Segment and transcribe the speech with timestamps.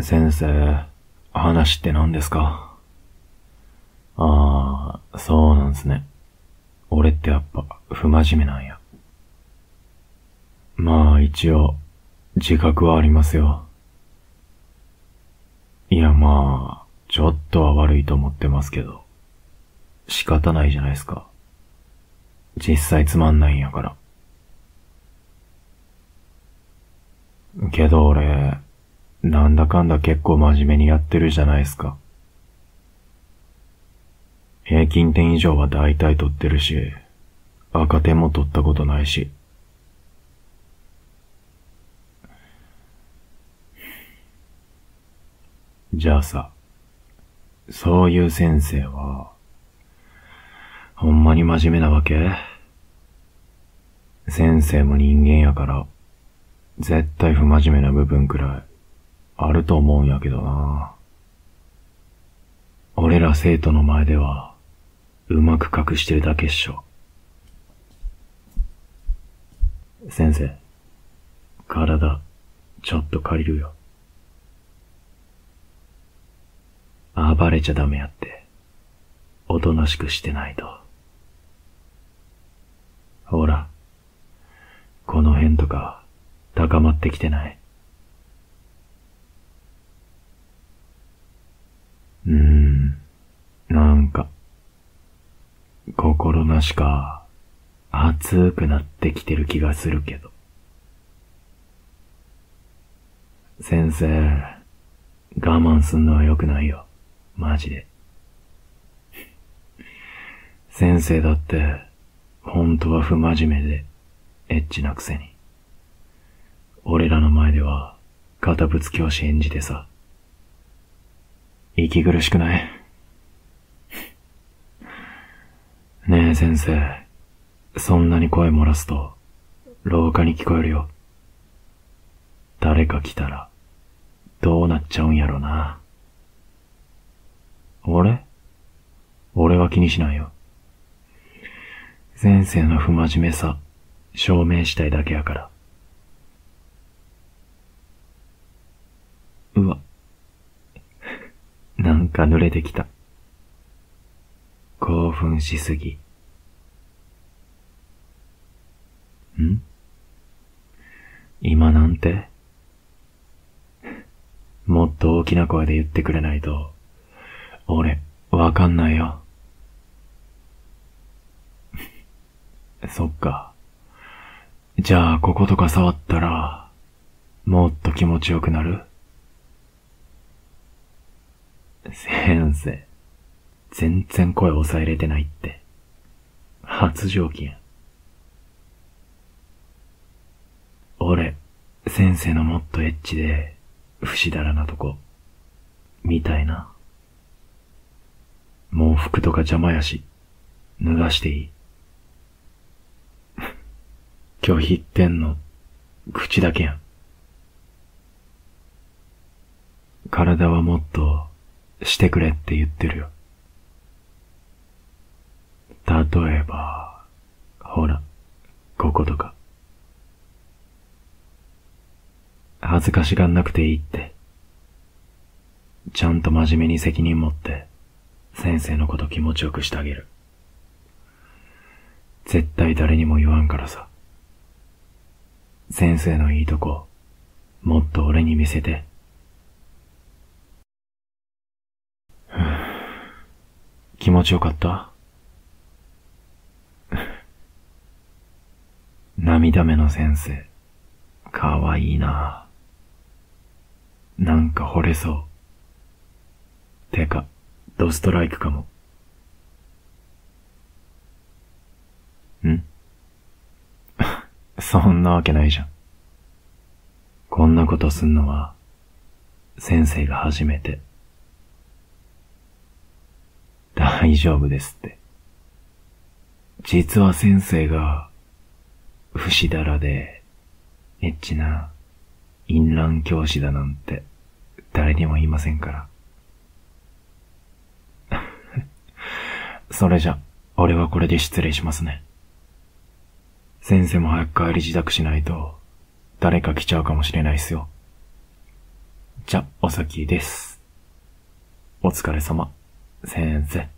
[0.00, 0.86] 先生、
[1.32, 2.72] 話って何ですか？
[4.16, 6.06] ああ、そうなんすね。
[6.88, 8.78] 俺ってやっぱ、不真面目なんや。
[10.76, 11.74] まあ一応、
[12.36, 13.66] 自覚はありますよ。
[15.90, 19.02] いやまあ、ちょっとは悪いと思ってますけど、
[20.06, 21.26] 仕方ないじゃないですか。
[22.56, 23.96] 実際つまんないんやから。
[27.72, 28.58] けど俺、
[29.22, 31.96] なんだかんだ結構真面目にやってるじゃないですか。
[34.64, 36.92] 平均点以上は大体取ってるし、
[37.72, 39.30] 赤点も取ったことないし。
[45.94, 46.50] じゃあさ、
[47.70, 49.32] そういう先生は、
[50.94, 52.36] ほんまに真面目なわけ？
[54.28, 55.86] 先生も人間やから、
[56.78, 58.67] 絶対不真面目な部分くらい、
[59.40, 60.92] あると思うんやけどな。
[62.96, 64.52] 俺ら生徒の前では、
[65.28, 66.82] うまく隠してるだけっしょ。
[70.10, 70.56] 先生、
[71.68, 72.20] 体、
[72.82, 73.72] ちょっと借りるよ。
[77.14, 78.44] 暴れちゃダメやって、
[79.46, 80.80] おとなしくしてないと。
[83.24, 83.68] ほら、
[85.06, 86.02] この辺とか、
[86.56, 87.58] 高まってきてない？
[92.28, 92.98] うーん、
[93.70, 94.28] なんか、
[95.96, 97.24] 心なしか、
[97.90, 100.30] 熱くなってきてる気がするけど。
[103.62, 104.06] 先生、
[105.40, 106.84] 我慢すんのは良くないよ。
[107.34, 107.86] マジで。
[110.68, 111.80] 先生だって、
[112.42, 113.84] 本当は不真面目で、
[114.50, 115.34] エッチなくせに。
[116.84, 117.96] 俺らの前では、
[118.42, 119.87] 堅物教師演じてさ。
[121.80, 122.68] 息苦しくない？
[126.08, 127.06] ねえ先生、
[127.76, 129.14] そんなに声漏らすと、
[129.84, 130.88] 廊下に聞こえるよ。
[132.58, 133.48] 誰か来たら、
[134.40, 135.78] どうなっちゃうんやろな。
[137.84, 138.24] 俺？
[139.36, 140.32] 俺は気にしないよ。
[142.16, 143.56] 先生の不真面目さ、
[144.14, 145.50] 証明したいだけやから。
[149.54, 149.78] うわ。
[152.18, 152.86] なんか濡れてきた。
[154.80, 155.98] 興奮しすぎ。
[159.40, 159.62] ん？
[161.40, 162.28] 今なんて？
[164.66, 166.72] もっと大きな声で言ってくれないと、
[167.68, 168.00] 俺、
[168.32, 169.22] わかんないよ。
[172.88, 173.52] そっか。
[174.76, 176.68] じゃあ、こことか触ったら、
[177.46, 178.87] もっと気持ちよくなる？
[181.92, 182.84] 先生、
[183.70, 185.60] 全然声抑えれてないって。
[186.62, 187.58] 発情期や。
[190.98, 191.36] 俺、
[191.86, 193.54] 先生のもっとエッチで、
[194.02, 194.96] 不死だらなとこ、
[196.04, 196.68] みたいな。
[198.70, 200.02] もう服とか邪魔やし、
[200.82, 201.50] 脱がしていい。
[204.42, 205.38] 拒否ってんの、
[206.12, 206.80] 口だけやん。
[210.10, 211.27] 体はもっと、
[211.82, 213.10] してくれって言ってるよ。
[215.86, 217.04] 例えば、
[217.60, 218.02] ほら、
[218.76, 219.34] こことか。
[222.60, 224.12] 恥ずかしがんなくていいって。
[225.94, 227.66] ちゃんと真面目に責任持って、
[228.34, 230.06] 先生のこと気持ちよくしてあげる。
[232.26, 233.86] 絶対誰にも言わんからさ。
[235.70, 236.86] 先生のいいとこ、
[237.62, 238.84] もっと俺に見せて。
[243.98, 244.90] 気持ちよかった？
[249.18, 250.46] 涙目の先生、
[251.32, 252.46] かわいいな。
[254.18, 255.26] なんか惚れそ
[256.92, 256.94] う。
[256.94, 257.26] てか、
[257.76, 258.66] ドストライクかも。
[262.46, 262.62] ん？
[264.58, 265.68] そんなわけないじゃん。
[267.30, 268.54] こんなことすんのは、
[269.58, 270.80] 先生が初めて。
[273.78, 274.98] 大丈夫ですって。
[276.64, 278.08] 実は先生が、
[279.14, 280.24] 不死だらで、
[281.00, 281.70] エッチな、
[282.48, 284.02] 淫乱教師だなんて、
[284.72, 285.86] 誰にも言いませんか
[288.10, 288.18] ら。
[289.70, 290.18] それじゃ、
[290.56, 292.02] 俺はこれで失礼しますね。
[293.60, 295.56] 先生も早く帰り自宅しないと、
[296.18, 297.68] 誰か来ちゃうかもしれないっすよ。
[299.24, 300.60] ちゃお先です。
[301.80, 302.50] お疲れ様、
[303.04, 303.77] 先生。